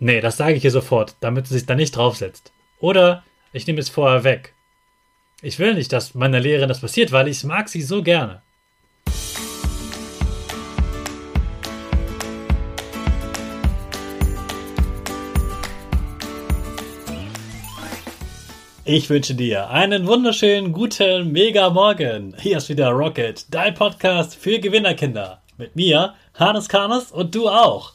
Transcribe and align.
Nee, 0.00 0.20
das 0.20 0.36
sage 0.36 0.54
ich 0.54 0.64
ihr 0.64 0.70
sofort, 0.70 1.16
damit 1.18 1.48
sie 1.48 1.54
sich 1.54 1.66
da 1.66 1.74
nicht 1.74 1.96
draufsetzt. 1.96 2.52
Oder 2.78 3.24
ich 3.52 3.66
nehme 3.66 3.80
es 3.80 3.88
vorher 3.88 4.22
weg. 4.22 4.54
Ich 5.42 5.58
will 5.58 5.74
nicht, 5.74 5.92
dass 5.92 6.14
meiner 6.14 6.38
Lehrerin 6.38 6.68
das 6.68 6.80
passiert, 6.80 7.10
weil 7.10 7.26
ich 7.26 7.42
mag 7.42 7.68
sie 7.68 7.82
so 7.82 8.00
gerne. 8.02 8.40
Ich 18.84 19.10
wünsche 19.10 19.34
dir 19.34 19.68
einen 19.68 20.06
wunderschönen 20.06 20.72
guten 20.72 21.32
Mega 21.32 21.70
Morgen. 21.70 22.36
Hier 22.38 22.58
ist 22.58 22.68
wieder 22.68 22.90
Rocket, 22.90 23.52
dein 23.52 23.74
Podcast 23.74 24.36
für 24.36 24.60
Gewinnerkinder. 24.60 25.42
Mit 25.56 25.74
mir, 25.74 26.14
Hannes 26.34 26.68
Karnes 26.68 27.10
und 27.10 27.34
du 27.34 27.48
auch. 27.48 27.94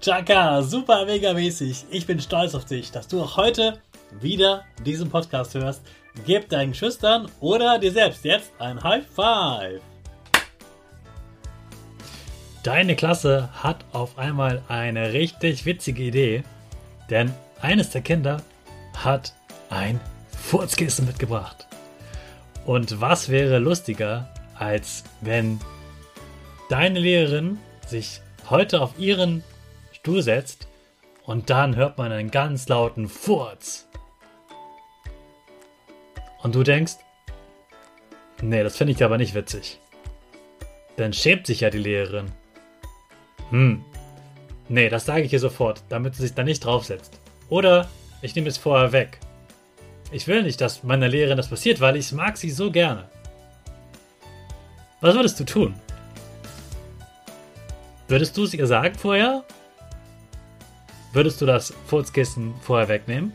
Chaka, 0.00 0.62
super 0.62 1.06
mega 1.06 1.32
mäßig. 1.32 1.84
Ich 1.90 2.06
bin 2.06 2.20
stolz 2.20 2.54
auf 2.54 2.64
dich, 2.64 2.90
dass 2.90 3.06
du 3.06 3.22
auch 3.22 3.36
heute 3.36 3.78
wieder 4.20 4.64
diesen 4.84 5.10
Podcast 5.10 5.54
hörst. 5.54 5.82
Gib 6.26 6.48
deinen 6.48 6.74
Schüchtern 6.74 7.30
oder 7.40 7.78
dir 7.78 7.92
selbst 7.92 8.24
jetzt 8.24 8.52
ein 8.58 8.82
High 8.82 9.04
Five. 9.06 9.80
Deine 12.62 12.94
Klasse 12.96 13.48
hat 13.54 13.84
auf 13.92 14.18
einmal 14.18 14.62
eine 14.68 15.12
richtig 15.12 15.64
witzige 15.64 16.02
Idee, 16.02 16.44
denn 17.10 17.32
eines 17.60 17.90
der 17.90 18.02
Kinder 18.02 18.42
hat 18.96 19.34
ein 19.70 20.00
Furzkissen 20.36 21.06
mitgebracht. 21.06 21.66
Und 22.64 23.00
was 23.00 23.28
wäre 23.28 23.58
lustiger, 23.58 24.28
als 24.56 25.02
wenn 25.20 25.60
deine 26.68 27.00
Lehrerin 27.00 27.58
sich 27.86 28.20
heute 28.48 28.80
auf 28.80 28.98
ihren 28.98 29.42
Stuhl 30.02 30.20
setzt 30.20 30.66
und 31.26 31.48
dann 31.48 31.76
hört 31.76 31.96
man 31.96 32.10
einen 32.10 32.32
ganz 32.32 32.66
lauten 32.66 33.08
Furz. 33.08 33.86
Und 36.42 36.56
du 36.56 36.64
denkst, 36.64 36.94
nee, 38.40 38.64
das 38.64 38.76
finde 38.76 38.94
ich 38.94 39.04
aber 39.04 39.16
nicht 39.16 39.36
witzig. 39.36 39.78
Dann 40.96 41.12
schämt 41.12 41.46
sich 41.46 41.60
ja 41.60 41.70
die 41.70 41.78
Lehrerin. 41.78 42.32
Hm, 43.50 43.84
nee, 44.68 44.88
das 44.88 45.04
sage 45.04 45.22
ich 45.22 45.32
ihr 45.32 45.38
sofort, 45.38 45.84
damit 45.88 46.16
sie 46.16 46.22
sich 46.22 46.34
da 46.34 46.42
nicht 46.42 46.64
draufsetzt. 46.64 47.20
Oder 47.48 47.88
ich 48.22 48.34
nehme 48.34 48.48
es 48.48 48.58
vorher 48.58 48.90
weg. 48.90 49.20
Ich 50.10 50.26
will 50.26 50.42
nicht, 50.42 50.60
dass 50.60 50.82
meiner 50.82 51.06
Lehrerin 51.06 51.36
das 51.36 51.48
passiert, 51.48 51.80
weil 51.80 51.94
ich 51.94 52.10
mag 52.10 52.36
sie 52.36 52.50
so 52.50 52.72
gerne. 52.72 53.08
Was 55.00 55.14
würdest 55.14 55.38
du 55.38 55.44
tun? 55.44 55.76
Würdest 58.08 58.36
du 58.36 58.42
es 58.42 58.52
ihr 58.52 58.66
sagen 58.66 58.96
vorher? 58.96 59.44
Würdest 61.12 61.40
du 61.40 61.46
das 61.46 61.74
Furzkissen 61.86 62.54
vorher 62.62 62.88
wegnehmen? 62.88 63.32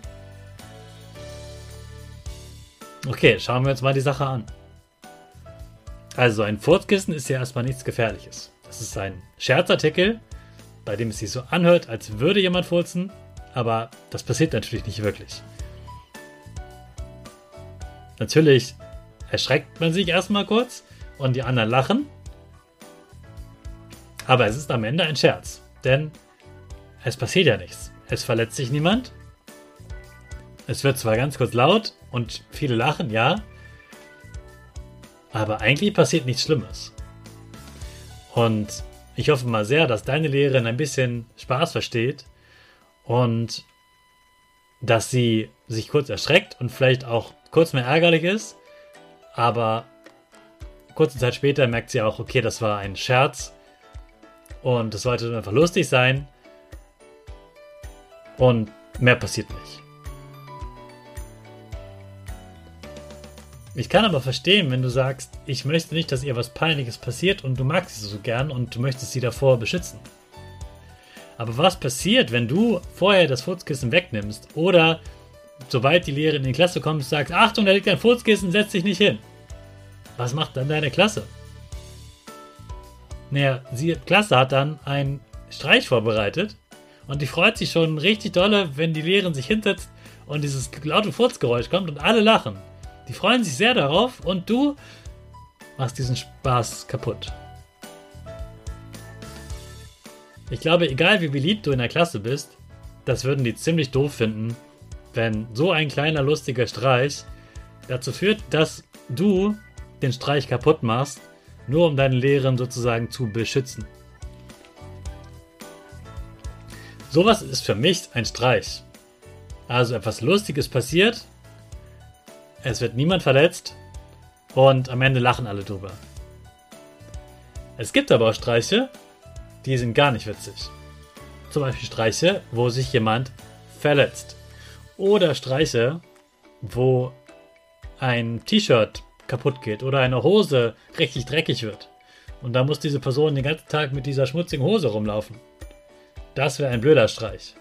Okay, 3.08 3.40
schauen 3.40 3.64
wir 3.64 3.72
uns 3.72 3.82
mal 3.82 3.94
die 3.94 4.02
Sache 4.02 4.26
an. 4.26 4.46
Also 6.16 6.42
ein 6.42 6.60
Furzkissen 6.60 7.14
ist 7.14 7.30
ja 7.30 7.38
erstmal 7.38 7.64
nichts 7.64 7.86
Gefährliches. 7.86 8.52
Das 8.64 8.82
ist 8.82 8.98
ein 8.98 9.22
Scherzartikel, 9.38 10.20
bei 10.84 10.96
dem 10.96 11.10
es 11.10 11.20
sich 11.20 11.32
so 11.32 11.44
anhört, 11.52 11.90
als 11.90 12.18
würde 12.18 12.40
jemand 12.40 12.66
furzen, 12.66 13.12
aber 13.54 13.92
das 14.10 14.24
passiert 14.24 14.54
natürlich 14.54 14.86
nicht 14.86 15.04
wirklich. 15.04 15.42
Natürlich 18.20 18.74
erschreckt 19.30 19.80
man 19.80 19.94
sich 19.94 20.08
erstmal 20.08 20.46
kurz 20.46 20.84
und 21.20 21.36
die 21.36 21.44
anderen 21.44 21.70
lachen, 21.70 22.08
aber 24.26 24.48
es 24.48 24.58
ist 24.58 24.72
am 24.72 24.84
Ende 24.84 25.04
ein 25.04 25.16
Scherz, 25.16 25.62
denn 25.84 26.12
es 27.08 27.16
passiert 27.16 27.48
ja 27.48 27.56
nichts. 27.56 27.94
Es 28.10 28.26
verletzt 28.26 28.58
sich 28.58 28.70
niemand. 28.70 29.14
Es 30.68 30.84
wird 30.84 30.98
zwar 30.98 31.16
ganz 31.16 31.38
kurz 31.38 31.54
laut 31.54 31.94
und 32.12 32.44
viele 32.52 32.76
lachen, 32.76 33.10
ja. 33.10 33.44
Aber 35.32 35.62
eigentlich 35.62 35.94
passiert 35.94 36.26
nichts 36.26 36.44
Schlimmes. 36.44 36.94
Und 38.34 38.84
ich 39.16 39.30
hoffe 39.30 39.48
mal 39.48 39.64
sehr, 39.64 39.88
dass 39.88 40.04
deine 40.04 40.28
Lehrerin 40.28 40.68
ein 40.68 40.76
bisschen 40.76 41.26
Spaß 41.38 41.72
versteht 41.72 42.26
und 43.06 43.64
dass 44.82 45.10
sie 45.10 45.50
sich 45.70 45.88
kurz 45.88 46.10
erschreckt 46.10 46.58
und 46.60 46.70
vielleicht 46.70 47.06
auch 47.06 47.34
kurz 47.52 47.72
mehr 47.72 47.86
ärgerlich 47.86 48.24
ist. 48.24 48.58
Aber 49.34 49.86
kurze 50.94 51.18
Zeit 51.20 51.36
später 51.36 51.68
merkt 51.68 51.90
sie 51.90 52.02
auch, 52.02 52.20
okay, 52.20 52.42
das 52.42 52.62
war 52.62 52.80
ein 52.80 52.98
Scherz 52.98 53.54
und 54.62 54.94
es 54.94 55.04
sollte 55.04 55.38
einfach 55.38 55.54
lustig 55.54 55.88
sein. 55.88 56.28
Und 58.38 58.72
mehr 59.00 59.16
passiert 59.16 59.50
nicht. 59.50 59.82
Ich 63.76 63.90
kann 63.90 64.06
aber 64.06 64.22
verstehen, 64.22 64.72
wenn 64.72 64.82
du 64.82 64.90
sagst, 64.90 65.40
ich 65.46 65.64
möchte 65.64 65.94
nicht, 65.94 66.12
dass 66.12 66.24
ihr 66.24 66.36
was 66.36 66.50
Peinliches 66.50 66.98
passiert 66.98 67.44
und 67.44 67.60
du 67.60 67.64
magst 67.64 68.02
sie 68.02 68.08
so 68.08 68.18
gern 68.18 68.50
und 68.50 68.76
du 68.76 68.82
möchtest 68.82 69.12
sie 69.12 69.20
davor 69.20 69.58
beschützen. 69.58 70.00
Aber 71.38 71.56
was 71.58 71.80
passiert, 71.80 72.32
wenn 72.32 72.48
du 72.48 72.82
vorher 72.96 73.28
das 73.28 73.44
Furzkissen 73.44 73.92
wegnimmst 73.92 74.48
oder 74.56 75.00
sobald 75.70 76.08
die 76.08 76.12
Lehrerin 76.12 76.42
in 76.42 76.48
die 76.48 76.54
Klasse 76.54 76.82
kommt, 76.82 77.04
sagst, 77.04 77.32
Achtung, 77.32 77.66
da 77.66 77.72
liegt 77.72 77.88
ein 77.88 78.00
Furzkissen, 78.00 78.52
setz 78.52 78.72
dich 78.72 78.84
nicht 78.84 78.98
hin. 78.98 79.20
Was 80.18 80.34
macht 80.34 80.58
dann 80.58 80.68
deine 80.68 80.90
Klasse? 80.90 81.28
Naja, 83.30 83.62
die 83.72 83.96
Klasse 84.08 84.38
hat 84.38 84.54
dann 84.54 84.80
ein 84.86 85.20
Streich 85.52 85.88
vorbereitet 85.88 86.56
und 87.08 87.22
die 87.22 87.28
freut 87.28 87.58
sich 87.58 87.72
schon 87.72 87.98
richtig 87.98 88.34
dolle, 88.34 88.70
wenn 88.76 88.94
die 88.94 89.02
Lehrerin 89.02 89.34
sich 89.34 89.48
hinsetzt 89.48 89.90
und 90.26 90.44
dieses 90.44 90.70
laute 90.84 91.12
Furzgeräusch 91.12 91.70
kommt 91.70 91.90
und 91.90 92.00
alle 92.00 92.20
lachen. 92.20 92.58
Die 93.08 93.14
freuen 93.14 93.44
sich 93.44 93.56
sehr 93.56 93.74
darauf 93.74 94.20
und 94.26 94.50
du 94.50 94.76
machst 95.78 95.98
diesen 95.98 96.16
Spaß 96.16 96.88
kaputt. 96.88 97.32
Ich 100.50 100.60
glaube, 100.60 100.90
egal 100.90 101.22
wie 101.22 101.28
beliebt 101.28 101.66
du 101.66 101.72
in 101.72 101.80
der 101.80 101.90
Klasse 101.90 102.20
bist, 102.20 102.58
das 103.06 103.24
würden 103.24 103.44
die 103.44 103.56
ziemlich 103.56 103.92
doof 103.92 104.14
finden, 104.14 104.56
wenn 105.14 105.48
so 105.54 105.72
ein 105.72 105.88
kleiner 105.88 106.22
lustiger 106.22 106.68
Streich 106.68 107.24
dazu 107.88 108.12
führt, 108.12 108.42
dass 108.50 108.84
du 109.10 109.56
den 110.02 110.14
Streich 110.14 110.48
kaputt 110.48 110.84
machst, 110.84 111.22
nur 111.68 111.88
um 111.88 111.96
deine 111.96 112.16
Lehrerin 112.16 112.58
sozusagen 112.58 113.10
zu 113.10 113.28
beschützen. 113.28 113.86
Sowas 117.10 117.42
ist 117.42 117.66
für 117.66 117.76
mich 117.76 118.10
ein 118.14 118.26
Streich. 118.26 118.84
Also 119.68 119.96
etwas 119.96 120.22
Lustiges 120.22 120.68
passiert, 120.68 121.26
es 122.64 122.82
wird 122.82 122.96
niemand 122.96 123.24
verletzt 123.24 123.76
und 124.56 124.90
am 124.90 125.02
Ende 125.02 125.20
lachen 125.20 125.48
alle 125.48 125.64
drüber. 125.64 125.92
Es 127.78 127.94
gibt 127.94 128.12
aber 128.12 128.30
auch 128.30 128.34
Streiche, 128.34 128.90
die 129.66 129.78
sind 129.78 129.94
gar 129.94 130.12
nicht 130.12 130.28
witzig. 130.28 130.56
Zum 131.52 131.62
Beispiel 131.62 131.86
Streiche, 131.86 132.42
wo 132.52 132.70
sich 132.70 132.92
jemand 132.92 133.32
verletzt. 133.80 134.36
Oder 134.98 135.36
Streiche, 135.36 136.02
wo 136.62 137.12
ein 138.00 138.42
T-Shirt 138.46 139.04
kaputt 139.28 139.62
geht 139.62 139.84
oder 139.84 140.00
eine 140.00 140.24
Hose 140.24 140.76
richtig 140.98 141.26
dreckig 141.26 141.64
wird. 141.64 141.90
Und 142.42 142.54
da 142.54 142.64
muss 142.64 142.80
diese 142.80 143.00
Person 143.00 143.36
den 143.36 143.44
ganzen 143.44 143.68
Tag 143.68 143.94
mit 143.94 144.06
dieser 144.06 144.26
schmutzigen 144.26 144.66
Hose 144.66 144.88
rumlaufen. 144.88 145.40
Das 146.38 146.60
wäre 146.60 146.72
ein 146.72 146.82
blöder 146.82 147.08
Streich. 147.08 147.56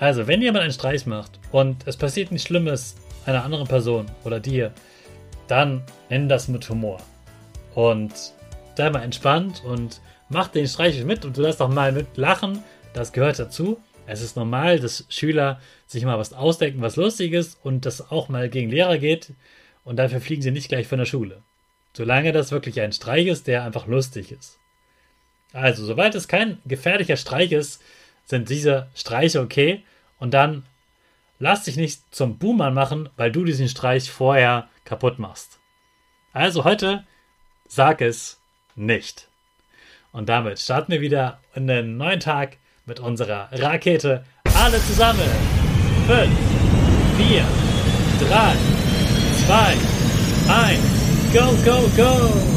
Also, 0.00 0.26
wenn 0.26 0.40
jemand 0.40 0.62
einen 0.62 0.72
Streich 0.72 1.04
macht 1.04 1.38
und 1.52 1.86
es 1.86 1.98
passiert 1.98 2.32
nichts 2.32 2.46
Schlimmes 2.46 2.94
einer 3.26 3.44
anderen 3.44 3.68
Person 3.68 4.06
oder 4.24 4.40
dir, 4.40 4.72
dann 5.46 5.82
nenn 6.08 6.26
das 6.26 6.48
mit 6.48 6.66
Humor. 6.70 7.02
Und 7.74 8.14
sei 8.78 8.88
mal 8.88 9.02
entspannt 9.02 9.62
und 9.62 10.00
mach 10.30 10.48
den 10.48 10.66
Streich 10.66 11.04
mit 11.04 11.26
und 11.26 11.36
du 11.36 11.42
lässt 11.42 11.60
auch 11.60 11.68
mal 11.68 11.92
mit 11.92 12.16
lachen. 12.16 12.64
Das 12.94 13.12
gehört 13.12 13.38
dazu. 13.38 13.78
Es 14.06 14.22
ist 14.22 14.34
normal, 14.34 14.80
dass 14.80 15.04
Schüler 15.10 15.60
sich 15.86 16.06
mal 16.06 16.18
was 16.18 16.32
ausdenken, 16.32 16.80
was 16.80 16.96
lustig 16.96 17.34
ist 17.34 17.58
und 17.62 17.84
das 17.84 18.10
auch 18.10 18.30
mal 18.30 18.48
gegen 18.48 18.70
Lehrer 18.70 18.96
geht 18.96 19.34
und 19.84 19.96
dafür 19.96 20.22
fliegen 20.22 20.40
sie 20.40 20.50
nicht 20.50 20.70
gleich 20.70 20.86
von 20.86 20.98
der 20.98 21.04
Schule. 21.04 21.42
Solange 21.92 22.32
das 22.32 22.52
wirklich 22.52 22.80
ein 22.80 22.92
Streich 22.92 23.26
ist, 23.26 23.48
der 23.48 23.64
einfach 23.64 23.86
lustig 23.86 24.32
ist. 24.32 24.58
Also, 25.54 25.86
sobald 25.86 26.16
es 26.16 26.26
kein 26.26 26.58
gefährlicher 26.66 27.16
Streich 27.16 27.52
ist, 27.52 27.80
sind 28.24 28.50
diese 28.50 28.88
Streiche 28.94 29.40
okay 29.40 29.84
und 30.18 30.34
dann 30.34 30.64
lass 31.38 31.62
dich 31.62 31.76
nicht 31.76 32.02
zum 32.12 32.38
Boomer 32.38 32.72
machen, 32.72 33.08
weil 33.16 33.30
du 33.30 33.44
diesen 33.44 33.68
Streich 33.68 34.10
vorher 34.10 34.68
kaputt 34.84 35.18
machst. 35.18 35.60
Also 36.32 36.64
heute 36.64 37.04
sag 37.68 38.00
es 38.00 38.40
nicht. 38.74 39.28
Und 40.10 40.28
damit 40.28 40.58
starten 40.58 40.90
wir 40.90 41.00
wieder 41.00 41.40
in 41.54 41.68
den 41.68 41.96
neuen 41.96 42.20
Tag 42.20 42.56
mit 42.84 42.98
unserer 42.98 43.48
Rakete. 43.52 44.24
Alle 44.56 44.80
zusammen. 44.82 45.20
5, 46.06 46.30
4, 47.16 47.44
3, 48.28 48.56
2, 49.46 49.76
1. 50.52 50.80
Go, 51.32 51.52
go, 51.64 51.88
go! 51.96 52.53